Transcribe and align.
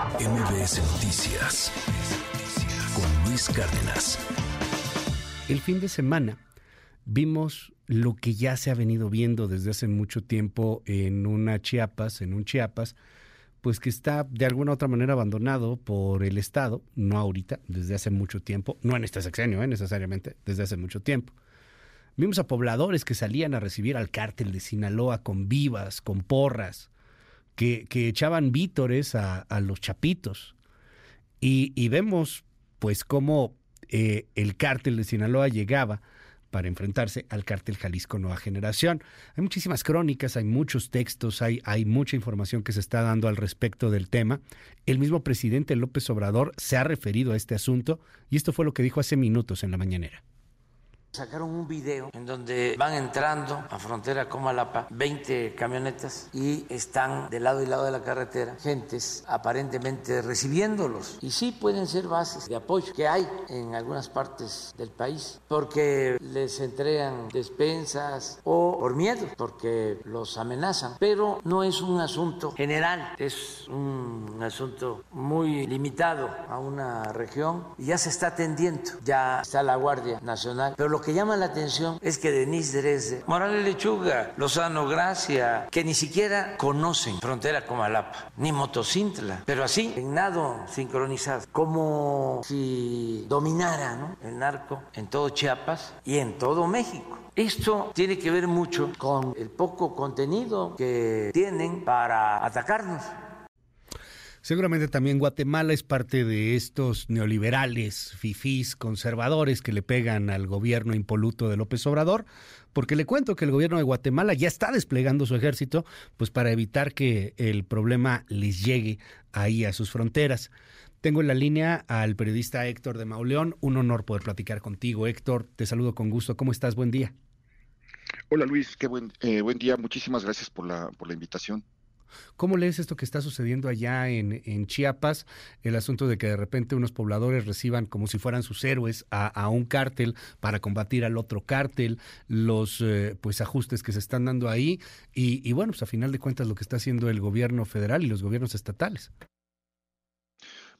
MBS 0.00 0.80
Noticias 0.94 1.70
con 2.94 3.28
Luis 3.28 3.50
Cárdenas. 3.50 4.18
El 5.50 5.60
fin 5.60 5.78
de 5.78 5.90
semana 5.90 6.38
vimos 7.04 7.74
lo 7.86 8.14
que 8.14 8.32
ya 8.32 8.56
se 8.56 8.70
ha 8.70 8.74
venido 8.74 9.10
viendo 9.10 9.46
desde 9.46 9.72
hace 9.72 9.88
mucho 9.88 10.22
tiempo 10.22 10.82
en 10.86 11.26
una 11.26 11.60
Chiapas, 11.60 12.22
en 12.22 12.32
un 12.32 12.46
Chiapas, 12.46 12.96
pues 13.60 13.78
que 13.78 13.90
está 13.90 14.24
de 14.24 14.46
alguna 14.46 14.70
u 14.70 14.74
otra 14.74 14.88
manera 14.88 15.12
abandonado 15.12 15.76
por 15.76 16.24
el 16.24 16.38
Estado, 16.38 16.82
no 16.94 17.18
ahorita, 17.18 17.60
desde 17.68 17.94
hace 17.94 18.08
mucho 18.08 18.40
tiempo, 18.40 18.78
no 18.80 18.96
en 18.96 19.04
este 19.04 19.20
sexenio, 19.20 19.62
¿eh? 19.62 19.66
necesariamente, 19.66 20.34
desde 20.46 20.62
hace 20.62 20.78
mucho 20.78 21.00
tiempo. 21.00 21.34
Vimos 22.16 22.38
a 22.38 22.46
pobladores 22.46 23.04
que 23.04 23.14
salían 23.14 23.52
a 23.52 23.60
recibir 23.60 23.98
al 23.98 24.08
cártel 24.08 24.50
de 24.50 24.60
Sinaloa 24.60 25.22
con 25.22 25.50
vivas, 25.50 26.00
con 26.00 26.22
porras, 26.22 26.90
que, 27.54 27.86
echaban 27.92 28.52
vítores 28.52 29.14
a, 29.14 29.60
los 29.60 29.80
chapitos. 29.80 30.54
Y, 31.40 31.88
vemos 31.88 32.44
pues 32.78 33.04
cómo 33.04 33.54
eh, 33.88 34.26
el 34.34 34.56
cártel 34.56 34.96
de 34.96 35.04
Sinaloa 35.04 35.48
llegaba 35.48 36.00
para 36.50 36.68
enfrentarse 36.68 37.26
al 37.28 37.44
cártel 37.44 37.76
Jalisco 37.76 38.18
Nueva 38.18 38.36
Generación. 38.36 39.02
Hay 39.36 39.42
muchísimas 39.42 39.84
crónicas, 39.84 40.36
hay 40.36 40.44
muchos 40.44 40.90
textos, 40.90 41.42
hay, 41.42 41.60
hay 41.64 41.84
mucha 41.84 42.16
información 42.16 42.62
que 42.62 42.72
se 42.72 42.80
está 42.80 43.02
dando 43.02 43.28
al 43.28 43.36
respecto 43.36 43.90
del 43.90 44.08
tema. 44.08 44.40
El 44.86 44.98
mismo 44.98 45.22
presidente 45.22 45.76
López 45.76 46.08
Obrador 46.10 46.52
se 46.56 46.76
ha 46.76 46.84
referido 46.84 47.32
a 47.32 47.36
este 47.36 47.54
asunto 47.54 48.00
y 48.28 48.36
esto 48.36 48.52
fue 48.52 48.64
lo 48.64 48.74
que 48.74 48.82
dijo 48.82 49.00
hace 49.00 49.16
minutos 49.16 49.62
en 49.62 49.70
la 49.70 49.76
mañanera. 49.76 50.22
Sacaron 51.12 51.50
un 51.50 51.66
video 51.66 52.08
en 52.12 52.24
donde 52.24 52.76
van 52.78 52.94
entrando 52.94 53.64
a 53.68 53.80
frontera 53.80 54.28
con 54.28 54.44
Malapa 54.44 54.86
20 54.90 55.56
camionetas 55.56 56.28
y 56.32 56.64
están 56.68 57.28
de 57.30 57.40
lado 57.40 57.60
y 57.64 57.66
lado 57.66 57.84
de 57.84 57.90
la 57.90 58.04
carretera 58.04 58.54
gentes 58.60 59.24
aparentemente 59.26 60.22
recibiénlos. 60.22 61.18
Y 61.20 61.32
sí 61.32 61.50
pueden 61.50 61.88
ser 61.88 62.06
bases 62.06 62.48
de 62.48 62.54
apoyo 62.54 62.92
que 62.94 63.08
hay 63.08 63.28
en 63.48 63.74
algunas 63.74 64.08
partes 64.08 64.72
del 64.78 64.90
país 64.90 65.40
porque 65.48 66.16
les 66.20 66.60
entregan 66.60 67.28
despensas 67.30 68.38
o 68.44 68.78
por 68.78 68.94
miedo, 68.94 69.26
porque 69.36 69.98
los 70.04 70.38
amenazan. 70.38 70.94
Pero 71.00 71.40
no 71.42 71.64
es 71.64 71.80
un 71.80 71.98
asunto 71.98 72.52
general, 72.52 73.16
es 73.18 73.66
un 73.66 74.38
asunto 74.40 75.02
muy 75.10 75.66
limitado 75.66 76.30
a 76.48 76.60
una 76.60 77.02
región 77.12 77.66
y 77.78 77.86
ya 77.86 77.98
se 77.98 78.10
está 78.10 78.28
atendiendo. 78.28 78.92
Ya 79.04 79.40
está 79.40 79.64
la 79.64 79.74
Guardia 79.74 80.20
Nacional. 80.20 80.74
Pero 80.76 80.88
lo 80.88 80.99
que 81.00 81.12
llama 81.12 81.36
la 81.36 81.46
atención 81.46 81.98
es 82.02 82.18
que 82.18 82.30
Denise 82.30 82.80
Dresde, 82.80 83.24
Morales 83.26 83.64
Lechuga, 83.64 84.32
Lozano 84.36 84.86
Gracia, 84.86 85.68
que 85.70 85.84
ni 85.84 85.94
siquiera 85.94 86.56
conocen 86.56 87.20
frontera 87.20 87.66
con 87.66 87.78
Malapa, 87.78 88.30
ni 88.36 88.52
Motocintla, 88.52 89.42
pero 89.46 89.64
así, 89.64 89.92
en 89.96 90.14
nado 90.14 90.56
sincronizado, 90.68 91.44
como 91.52 92.42
si 92.44 93.26
dominara 93.28 94.16
el 94.22 94.38
narco 94.38 94.82
en 94.94 95.06
todo 95.06 95.30
Chiapas 95.30 95.94
y 96.04 96.18
en 96.18 96.38
todo 96.38 96.66
México. 96.66 97.18
Esto 97.36 97.90
tiene 97.94 98.18
que 98.18 98.30
ver 98.30 98.48
mucho 98.48 98.90
con 98.98 99.34
el 99.38 99.50
poco 99.50 99.94
contenido 99.94 100.74
que 100.76 101.30
tienen 101.32 101.84
para 101.84 102.44
atacarnos. 102.44 103.02
Seguramente 104.42 104.88
también 104.88 105.18
Guatemala 105.18 105.74
es 105.74 105.82
parte 105.82 106.24
de 106.24 106.56
estos 106.56 107.10
neoliberales, 107.10 108.14
fifís, 108.16 108.74
conservadores 108.74 109.60
que 109.60 109.72
le 109.72 109.82
pegan 109.82 110.30
al 110.30 110.46
gobierno 110.46 110.94
impoluto 110.94 111.50
de 111.50 111.58
López 111.58 111.86
Obrador, 111.86 112.24
porque 112.72 112.96
le 112.96 113.04
cuento 113.04 113.36
que 113.36 113.44
el 113.44 113.50
gobierno 113.50 113.76
de 113.76 113.82
Guatemala 113.82 114.32
ya 114.32 114.48
está 114.48 114.72
desplegando 114.72 115.26
su 115.26 115.36
ejército, 115.36 115.84
pues 116.16 116.30
para 116.30 116.52
evitar 116.52 116.94
que 116.94 117.34
el 117.36 117.64
problema 117.64 118.24
les 118.28 118.64
llegue 118.64 118.98
ahí 119.32 119.66
a 119.66 119.74
sus 119.74 119.90
fronteras. 119.90 120.50
Tengo 121.02 121.20
en 121.20 121.28
la 121.28 121.34
línea 121.34 121.84
al 121.88 122.16
periodista 122.16 122.66
Héctor 122.66 122.96
de 122.96 123.04
Mauleón. 123.04 123.56
Un 123.60 123.76
honor 123.76 124.04
poder 124.04 124.22
platicar 124.22 124.60
contigo, 124.60 125.06
Héctor. 125.06 125.48
Te 125.56 125.66
saludo 125.66 125.94
con 125.94 126.10
gusto. 126.10 126.36
¿Cómo 126.36 126.52
estás? 126.52 126.74
Buen 126.74 126.90
día. 126.90 127.14
Hola 128.28 128.44
Luis, 128.46 128.76
qué 128.76 128.86
buen, 128.86 129.12
eh, 129.20 129.40
buen 129.40 129.58
día. 129.58 129.76
Muchísimas 129.76 130.24
gracias 130.24 130.50
por 130.50 130.66
la, 130.66 130.90
por 130.98 131.08
la 131.08 131.14
invitación. 131.14 131.64
¿Cómo 132.36 132.56
lees 132.56 132.78
esto 132.78 132.96
que 132.96 133.04
está 133.04 133.20
sucediendo 133.20 133.68
allá 133.68 134.08
en, 134.08 134.66
Chiapas? 134.66 135.26
El 135.62 135.76
asunto 135.76 136.08
de 136.08 136.18
que 136.18 136.28
de 136.28 136.36
repente 136.36 136.74
unos 136.74 136.92
pobladores 136.92 137.46
reciban 137.46 137.86
como 137.86 138.06
si 138.06 138.18
fueran 138.18 138.42
sus 138.42 138.64
héroes 138.64 139.06
a, 139.10 139.48
un 139.48 139.64
cártel 139.64 140.14
para 140.40 140.60
combatir 140.60 141.04
al 141.04 141.16
otro 141.16 141.40
cártel, 141.40 141.98
los 142.28 142.80
eh, 142.80 143.16
pues 143.20 143.40
ajustes 143.40 143.82
que 143.82 143.92
se 143.92 143.98
están 143.98 144.24
dando 144.24 144.48
ahí 144.48 144.80
y, 145.12 145.52
bueno, 145.52 145.72
pues 145.72 145.82
a 145.82 145.86
final 145.86 146.12
de 146.12 146.18
cuentas 146.18 146.46
lo 146.46 146.54
que 146.54 146.62
está 146.62 146.76
haciendo 146.76 147.10
el 147.10 147.20
gobierno 147.20 147.64
federal 147.64 148.04
y 148.04 148.06
los 148.06 148.22
gobiernos 148.22 148.54
estatales. 148.54 149.12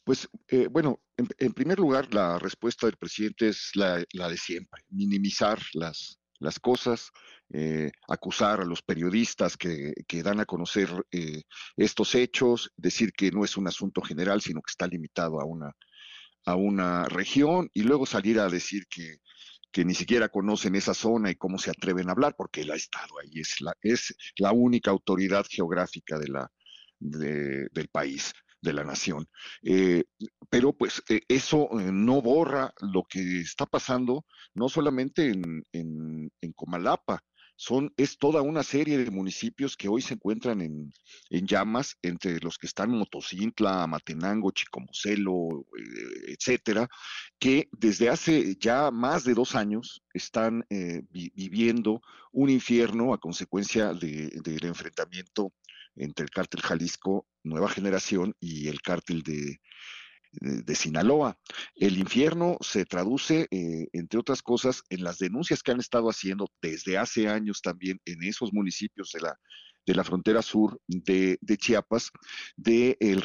Pues 0.05 0.29
eh, 0.49 0.69
bueno, 0.69 1.01
en, 1.17 1.53
primer 1.53 1.79
lugar, 1.79 2.12
la 2.15 2.39
respuesta 2.39 2.87
del 2.87 2.97
presidente 2.97 3.49
es 3.49 3.71
la, 3.75 4.03
la 4.12 4.29
de 4.29 4.37
siempre, 4.37 4.83
minimizar 4.89 5.61
las, 5.75 6.19
las 6.41 6.59
cosas, 6.59 7.12
eh, 7.51 7.93
acusar 8.09 8.61
a 8.61 8.65
los 8.65 8.83
periodistas 8.83 9.56
que, 9.56 9.95
dan 10.23 10.41
a 10.41 10.47
conocer 10.47 10.89
eh, 11.12 11.43
estos 11.77 12.15
hechos, 12.15 12.73
decir 12.77 13.12
que 13.12 13.31
no 13.31 13.45
es 13.45 13.56
un 13.56 13.69
asunto 13.69 14.01
general, 14.03 14.41
sino 14.41 14.61
que 14.62 14.71
está 14.71 14.87
limitado 14.87 15.41
a 15.41 15.45
una, 15.45 15.73
a 16.47 16.56
una 16.56 17.05
región, 17.05 17.71
y 17.75 17.83
luego 17.83 18.06
salir 18.06 18.41
a 18.41 18.49
decir 18.49 18.87
que, 18.89 19.19
que 19.71 19.84
ni 19.84 19.95
siquiera 19.95 20.29
conocen 20.29 20.75
esa 20.75 20.95
zona 20.95 21.31
y 21.31 21.37
cómo 21.37 21.59
se 21.59 21.71
atreven 21.71 22.09
a 22.09 22.12
hablar, 22.12 22.34
porque 22.37 22.62
él 22.62 22.71
ha 22.71 22.77
estado 22.77 23.19
ahí, 23.23 23.41
es 23.41 23.61
la, 23.61 23.75
es 23.83 24.15
la 24.39 24.53
única 24.53 24.91
autoridad 24.91 25.47
geográfica 25.49 26.19
de 26.19 26.29
la, 26.29 26.50
del 26.99 27.89
país 27.93 28.33
de 28.60 28.72
la 28.72 28.84
nación. 28.84 29.28
Eh, 29.62 30.04
pero 30.48 30.72
pues 30.72 31.03
eh, 31.09 31.22
eso 31.28 31.69
eh, 31.78 31.91
no 31.93 32.22
borra 32.22 32.72
lo 32.81 33.04
que 33.04 33.41
está 33.41 33.66
pasando, 33.66 34.25
no 34.54 34.69
solamente 34.69 35.31
en, 35.31 35.65
en, 35.72 36.53
Comalapa, 36.54 37.22
son, 37.56 37.93
es 37.97 38.16
toda 38.19 38.41
una 38.43 38.62
serie 38.62 38.97
de 38.99 39.10
municipios 39.10 39.76
que 39.76 39.88
hoy 39.88 40.00
se 40.00 40.15
encuentran 40.15 40.62
en, 40.62 40.93
en 41.28 41.47
llamas, 41.47 41.97
entre 42.03 42.41
los 42.41 42.56
que 42.59 42.66
están 42.66 42.91
Motocintla, 42.91 43.87
Matenango, 43.87 44.50
Chicomocelo, 44.50 45.66
etcétera, 46.26 46.88
que 47.38 47.69
desde 47.72 48.09
hace 48.09 48.56
ya 48.56 48.91
más 48.91 49.25
de 49.25 49.34
dos 49.34 49.54
años 49.54 50.03
están 50.15 50.65
viviendo 51.10 52.00
un 52.32 52.49
infierno 52.49 53.12
a 53.12 53.19
consecuencia 53.19 53.93
del 53.93 54.65
enfrentamiento 54.65 55.53
entre 55.97 56.25
el 56.25 56.31
cártel 56.31 56.61
Jalisco 56.61 57.27
Nueva 57.43 57.69
Generación 57.69 58.34
y 58.41 58.69
el 58.69 58.83
cártel 58.83 59.23
de, 59.23 59.61
de 60.33 60.75
Sinaloa. 60.75 61.37
El 61.75 61.99
infierno 61.99 62.56
se 62.61 62.84
traduce, 62.84 63.49
eh, 63.51 63.89
entre 63.93 64.21
otras 64.21 64.43
cosas, 64.43 64.83
en 64.91 65.05
las 65.05 65.19
denuncias 65.19 65.62
que 65.62 65.73
han 65.73 65.81
estado 65.81 66.09
haciendo 66.09 66.49
desde 66.62 66.99
hace 66.99 67.29
años 67.29 67.61
también 67.62 68.00
en 68.05 68.23
esos 68.23 68.53
municipios 68.53 69.11
de 69.12 69.21
la, 69.21 69.37
de 69.87 69.95
la 69.95 70.05
frontera 70.05 70.43
sur 70.43 70.81
de, 70.87 71.39
Chiapas, 71.59 72.11
de 72.56 72.97
el, 73.00 73.23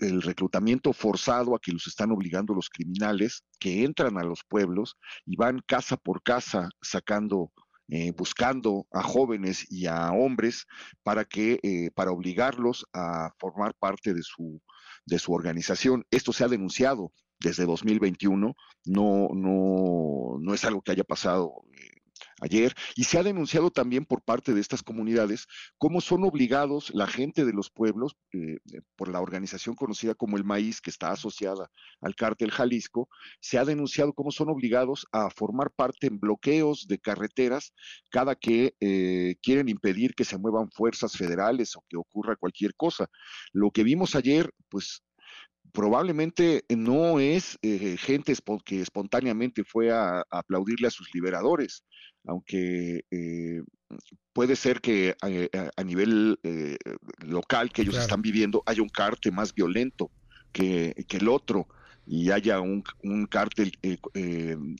el, 0.00 0.22
reclutamiento 0.22 0.92
forzado 0.92 1.54
a 1.54 1.60
que 1.60 1.72
los 1.72 1.86
están 1.86 2.12
obligando 2.12 2.54
los 2.54 2.68
criminales 2.68 3.42
que 3.58 3.84
entran 3.84 4.18
a 4.18 4.24
los 4.24 4.40
pueblos 4.48 4.96
y 5.26 5.36
van 5.36 5.60
casa 5.66 5.96
por 5.96 6.22
casa 6.22 6.68
sacando 6.80 7.50
eh, 7.88 8.12
buscando 8.12 8.86
a 8.92 9.02
jóvenes 9.02 9.66
y 9.70 9.86
a 9.86 10.10
hombres 10.12 10.66
para 11.02 11.24
que 11.24 11.60
eh, 11.62 11.90
para 11.94 12.12
obligarlos 12.12 12.86
a 12.92 13.30
formar 13.38 13.74
parte 13.74 14.14
de 14.14 14.22
su 14.22 14.60
de 15.06 15.18
su 15.18 15.32
organización. 15.32 16.04
Esto 16.10 16.32
se 16.32 16.44
ha 16.44 16.48
denunciado 16.48 17.12
desde 17.40 17.66
2021, 17.66 18.54
no 18.86 19.28
no 19.34 20.38
no 20.40 20.54
es 20.54 20.64
algo 20.64 20.82
que 20.82 20.92
haya 20.92 21.04
pasado 21.04 21.62
eh, 21.72 21.93
ayer, 22.40 22.74
y 22.96 23.04
se 23.04 23.18
ha 23.18 23.22
denunciado 23.22 23.70
también 23.70 24.04
por 24.04 24.22
parte 24.22 24.54
de 24.54 24.60
estas 24.60 24.82
comunidades 24.82 25.46
cómo 25.78 26.00
son 26.00 26.24
obligados 26.24 26.90
la 26.94 27.06
gente 27.06 27.44
de 27.44 27.52
los 27.52 27.70
pueblos, 27.70 28.16
eh, 28.32 28.56
eh, 28.72 28.80
por 28.96 29.08
la 29.08 29.20
organización 29.20 29.74
conocida 29.74 30.14
como 30.14 30.36
el 30.36 30.44
Maíz, 30.44 30.80
que 30.80 30.90
está 30.90 31.10
asociada 31.10 31.70
al 32.00 32.14
cártel 32.14 32.50
Jalisco, 32.50 33.08
se 33.40 33.58
ha 33.58 33.64
denunciado 33.64 34.12
cómo 34.12 34.30
son 34.30 34.48
obligados 34.48 35.06
a 35.12 35.30
formar 35.30 35.70
parte 35.70 36.06
en 36.06 36.18
bloqueos 36.18 36.86
de 36.88 36.98
carreteras 36.98 37.72
cada 38.10 38.34
que 38.34 38.74
eh, 38.80 39.36
quieren 39.42 39.68
impedir 39.68 40.14
que 40.14 40.24
se 40.24 40.38
muevan 40.38 40.70
fuerzas 40.70 41.16
federales 41.16 41.76
o 41.76 41.84
que 41.88 41.96
ocurra 41.96 42.36
cualquier 42.36 42.74
cosa. 42.74 43.08
Lo 43.52 43.70
que 43.70 43.84
vimos 43.84 44.14
ayer, 44.14 44.50
pues 44.68 45.02
probablemente 45.72 46.64
no 46.68 47.18
es 47.18 47.58
gente 47.98 48.34
que 48.64 48.80
espontáneamente 48.80 49.64
fue 49.64 49.90
a, 49.90 50.22
aplaudirle 50.30 50.86
a 50.88 50.90
sus 50.90 51.08
liberadores 51.14 51.84
aunque 52.26 53.04
eh, 53.10 53.62
puede 54.32 54.56
ser 54.56 54.80
que 54.80 55.16
eh, 55.26 55.70
a, 55.76 55.84
nivel 55.84 56.38
eh, 56.42 56.76
local 57.18 57.70
que 57.70 57.82
ellos 57.82 57.96
están 57.96 58.22
viviendo 58.22 58.62
haya 58.66 58.82
un 58.82 58.88
cártel 58.88 59.32
más 59.32 59.54
violento 59.54 60.10
que, 60.52 60.94
el 61.10 61.28
otro 61.28 61.66
y 62.06 62.30
haya 62.30 62.60
un, 62.60 62.84
un 63.02 63.26
cártel, 63.26 63.72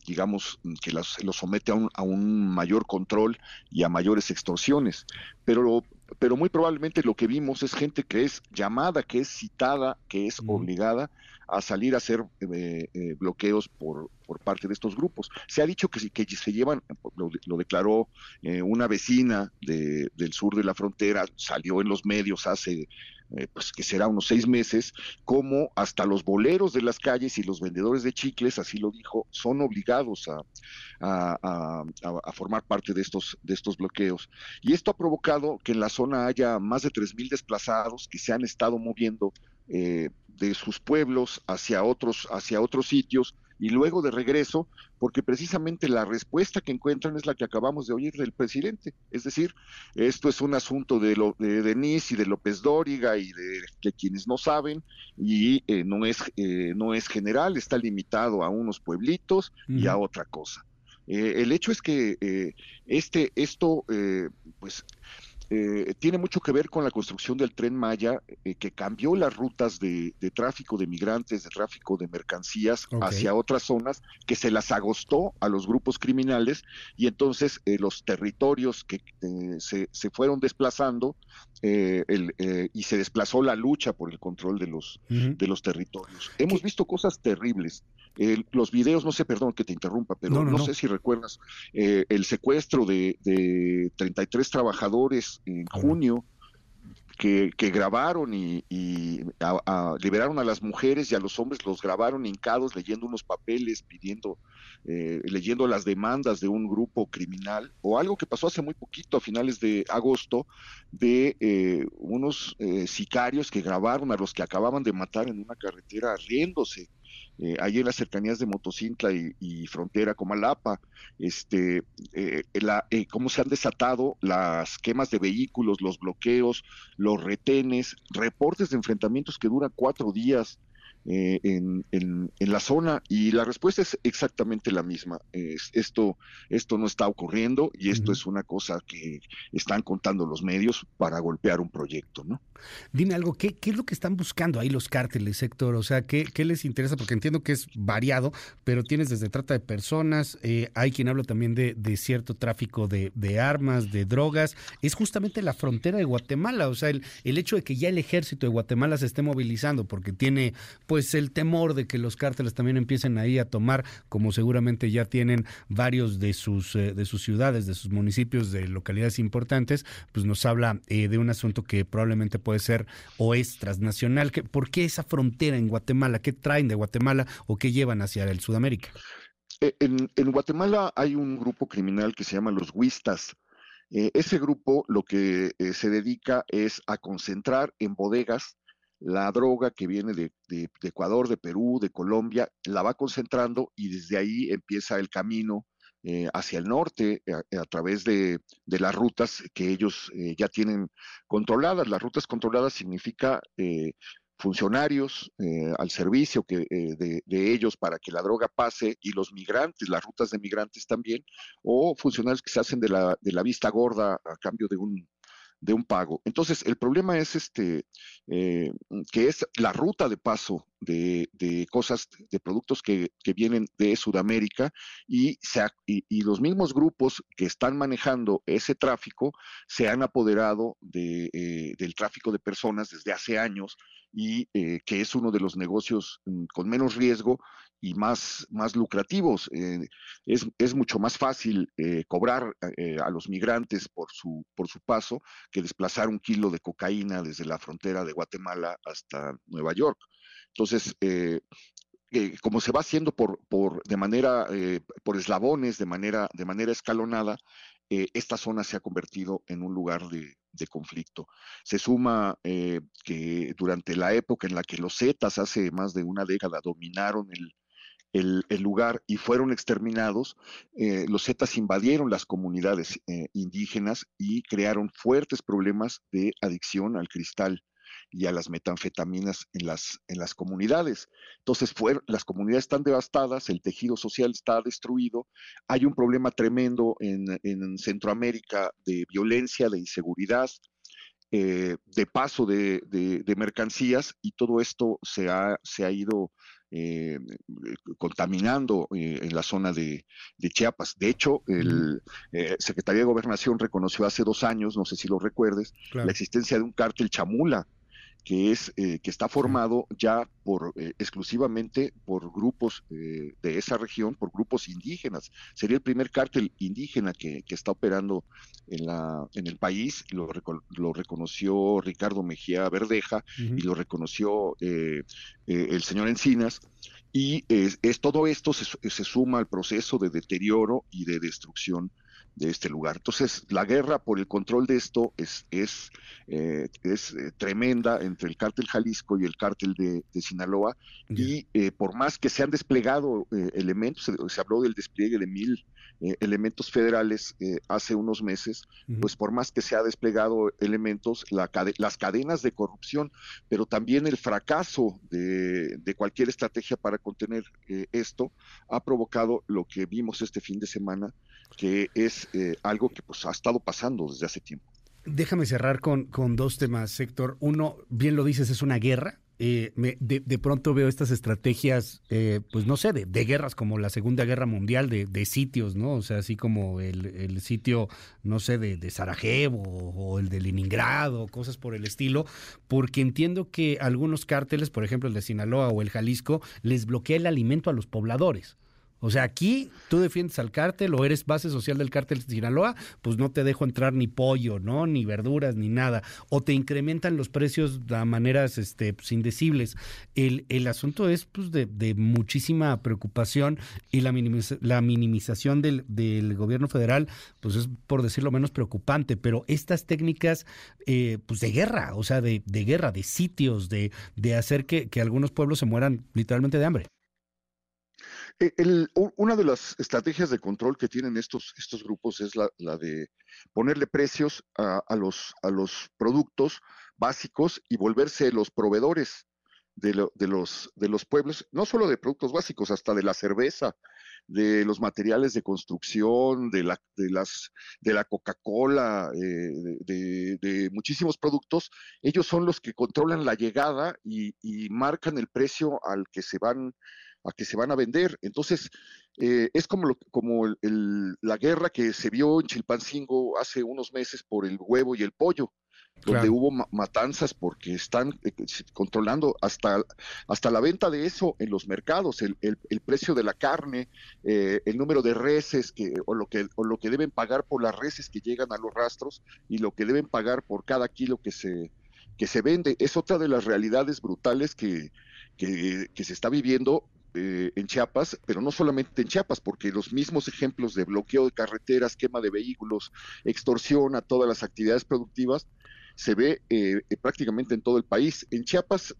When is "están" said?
139.52-139.82, 143.94-144.16, 227.46-227.78, 282.64-282.84, 457.74-458.18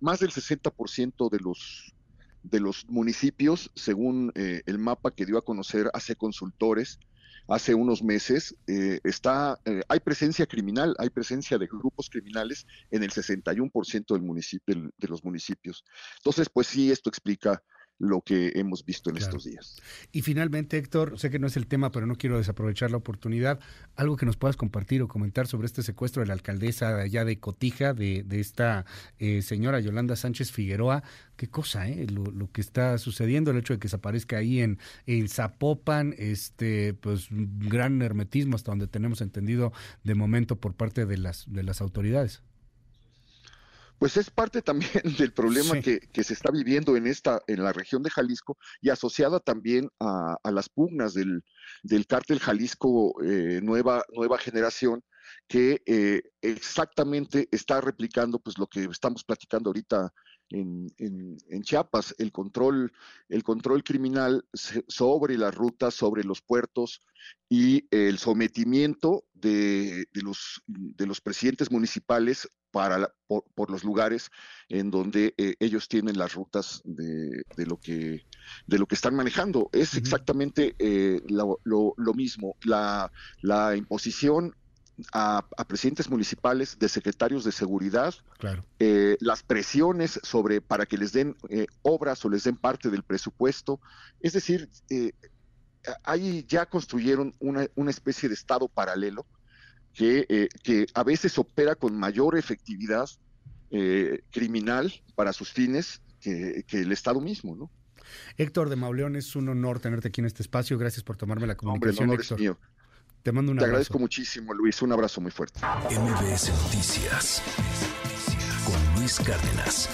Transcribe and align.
más 0.00 0.20
del 0.20 0.30
60% 0.30 1.30
de 1.30 1.38
los, 1.40 1.94
de 2.42 2.60
los 2.60 2.86
municipios, 2.88 3.70
según 3.74 4.30
el 4.34 4.78
mapa 4.78 5.10
que 5.10 5.24
dio 5.24 5.38
a 5.38 5.44
conocer 5.44 5.90
hace 5.94 6.16
consultores, 6.16 6.98
hace 7.48 7.74
unos 7.74 8.02
meses, 8.02 8.56
eh, 8.66 9.00
está, 9.04 9.60
eh, 9.64 9.82
hay 9.88 10.00
presencia 10.00 10.46
criminal, 10.46 10.94
hay 10.98 11.10
presencia 11.10 11.58
de 11.58 11.66
grupos 11.66 12.08
criminales 12.08 12.66
en 12.90 13.02
el 13.02 13.10
61% 13.10 14.14
del 14.14 14.22
municipio, 14.22 14.90
de 14.96 15.08
los 15.08 15.24
municipios. 15.24 15.84
Entonces, 16.18 16.48
pues 16.48 16.66
sí, 16.68 16.90
esto 16.90 17.10
explica 17.10 17.62
lo 17.98 18.22
que 18.22 18.52
hemos 18.56 18.84
visto 18.84 19.10
en 19.10 19.16
estos 19.16 19.44
días. 19.44 19.80
Y 20.12 20.22
finalmente, 20.22 20.76
Héctor, 20.76 21.18
sé 21.18 21.30
que 21.30 21.38
no 21.38 21.46
es 21.46 21.56
el 21.56 21.66
tema, 21.66 21.90
pero 21.90 22.06
no 22.06 22.16
quiero 22.16 22.38
desaprovechar 22.38 22.90
la 22.90 22.96
oportunidad. 22.96 23.60
Algo 23.94 24.16
que 24.16 24.26
nos 24.26 24.36
puedas 24.36 24.56
compartir 24.56 25.02
o 25.02 25.08
comentar 25.08 25.46
sobre 25.46 25.66
este 25.66 25.82
secuestro 25.82 26.20
de 26.20 26.26
la 26.26 26.34
alcaldesa 26.34 26.96
allá 26.96 27.24
de 27.24 27.38
Cotija, 27.38 27.94
de, 27.94 28.24
de 28.24 28.40
esta 28.40 28.84
eh, 29.18 29.42
señora 29.42 29.80
Yolanda 29.80 30.16
Sánchez 30.16 30.50
Figueroa. 30.50 31.02
Qué 31.36 31.48
cosa, 31.48 31.88
¿eh? 31.88 32.06
Lo, 32.08 32.50
que 32.52 32.60
está 32.60 32.98
sucediendo, 32.98 33.50
el 33.50 33.58
hecho 33.58 33.74
de 33.74 33.78
que 33.78 33.88
se 33.88 33.96
aparezca 33.96 34.38
ahí 34.38 34.60
en, 34.60 34.78
en 35.06 35.28
Zapopan, 35.28 36.14
este, 36.18 36.94
pues 36.94 37.28
gran 37.30 38.02
hermetismo 38.02 38.56
hasta 38.56 38.72
donde 38.72 38.86
tenemos 38.86 39.20
entendido 39.20 39.72
de 40.02 40.14
momento 40.14 40.56
por 40.56 40.74
parte 40.74 41.06
de 41.06 41.18
las, 41.18 41.44
de 41.52 41.62
las 41.62 41.80
autoridades 41.80 42.42
pues 43.98 44.16
es 44.16 44.30
parte 44.30 44.62
también 44.62 44.90
del 45.18 45.32
problema 45.32 45.80
que, 45.80 46.24
se 46.24 46.34
está 46.34 46.50
viviendo 46.50 46.96
en 46.96 47.06
esta, 47.06 47.40
en 47.46 47.62
la 47.62 47.72
región 47.72 48.02
de 48.02 48.10
Jalisco 48.10 48.56
y 48.80 48.90
asociada 48.90 49.40
también 49.40 49.88
a, 50.00 50.36
las 50.50 50.68
pugnas 50.68 51.14
del, 51.14 51.42
del 51.82 52.06
cártel 52.06 52.38
Jalisco 52.40 53.14
eh, 53.22 53.60
nueva, 53.62 54.04
nueva 54.14 54.38
generación 54.38 55.02
que 55.48 55.82
eh, 55.86 56.22
exactamente 56.42 57.48
está 57.50 57.80
replicando 57.80 58.38
pues 58.38 58.58
lo 58.58 58.66
que 58.66 58.84
estamos 58.84 59.24
platicando 59.24 59.70
ahorita 59.70 60.12
en, 60.50 60.86
en, 60.98 61.62
Chiapas, 61.62 62.14
el 62.18 62.30
control, 62.30 62.92
el 63.28 63.42
control 63.42 63.82
criminal 63.82 64.44
sobre 64.52 65.38
las 65.38 65.54
rutas, 65.54 65.94
sobre 65.94 66.22
los 66.22 66.42
puertos 66.42 67.00
y 67.48 67.86
el 67.90 68.18
sometimiento 68.18 69.24
de, 69.32 70.06
de 70.12 70.22
los, 70.22 70.62
de 70.66 71.06
los 71.06 71.20
presidentes 71.20 71.70
municipales 71.70 72.48
para 72.74 73.14
por, 73.28 73.70
los 73.70 73.84
lugares 73.84 74.32
en 74.68 74.90
donde 74.90 75.32
eh, 75.38 75.54
ellos 75.60 75.88
tienen 75.88 76.18
las 76.18 76.34
rutas 76.34 76.82
de, 76.84 77.44
lo 77.56 77.76
que 77.76 78.26
de 78.66 78.78
lo 78.80 78.86
que 78.86 78.96
están 78.96 79.14
manejando. 79.14 79.70
Es 79.72 79.94
exactamente 79.94 80.74
eh, 80.80 81.22
lo, 81.28 82.14
mismo. 82.14 82.56
La, 82.64 83.12
la 83.42 83.76
imposición 83.76 84.56
a, 85.12 85.46
presidentes 85.68 86.10
municipales, 86.10 86.76
de 86.80 86.88
secretarios 86.88 87.44
de 87.44 87.52
seguridad, 87.52 88.12
eh, 88.80 89.16
las 89.20 89.44
presiones 89.44 90.18
sobre 90.24 90.60
para 90.60 90.84
que 90.84 90.98
les 90.98 91.12
den 91.12 91.36
obras 91.82 92.24
o 92.24 92.28
les 92.28 92.42
den 92.42 92.56
parte 92.56 92.90
del 92.90 93.04
presupuesto. 93.04 93.78
Es 94.18 94.32
decir, 94.32 94.68
ahí 96.02 96.44
ya 96.48 96.66
construyeron 96.66 97.36
una, 97.38 97.68
una 97.76 97.92
especie 97.92 98.28
de 98.28 98.34
estado 98.34 98.66
paralelo 98.66 99.26
eh, 99.98 100.48
que, 100.62 100.86
a 100.94 101.04
veces 101.04 101.38
opera 101.38 101.74
con 101.74 101.96
mayor 101.98 102.36
efectividad 102.36 103.08
eh, 103.70 104.22
criminal 104.30 104.92
para 105.14 105.32
sus 105.32 105.52
fines 105.52 106.00
que, 106.20 106.64
el 106.72 106.92
Estado 106.92 107.20
mismo, 107.20 107.54
¿no? 107.54 107.70
Héctor 108.36 108.68
de 108.68 108.76
Mauleón, 108.76 109.16
es 109.16 109.34
un 109.36 109.48
honor 109.48 109.80
tenerte 109.80 110.08
aquí 110.08 110.20
en 110.20 110.26
este 110.26 110.42
espacio. 110.42 110.78
Gracias 110.78 111.02
por 111.02 111.16
tomarme 111.16 111.46
la 111.46 111.56
comunicación, 111.56 112.08
Hombre, 112.08 112.22
Héctor. 112.22 112.40
mío. 112.40 112.58
Te 113.22 113.32
mando 113.32 113.52
un 113.52 113.58
Te 113.58 113.64
agradezco 113.64 113.98
muchísimo, 113.98 114.52
Luis. 114.52 114.80
Un 114.82 114.92
abrazo 114.92 115.20
muy 115.20 115.30
fuerte. 115.30 115.60
MBS 115.90 116.50
Noticias 116.64 117.42
con 118.66 119.00
Luis 119.00 119.18
Cárdenas. 119.18 119.88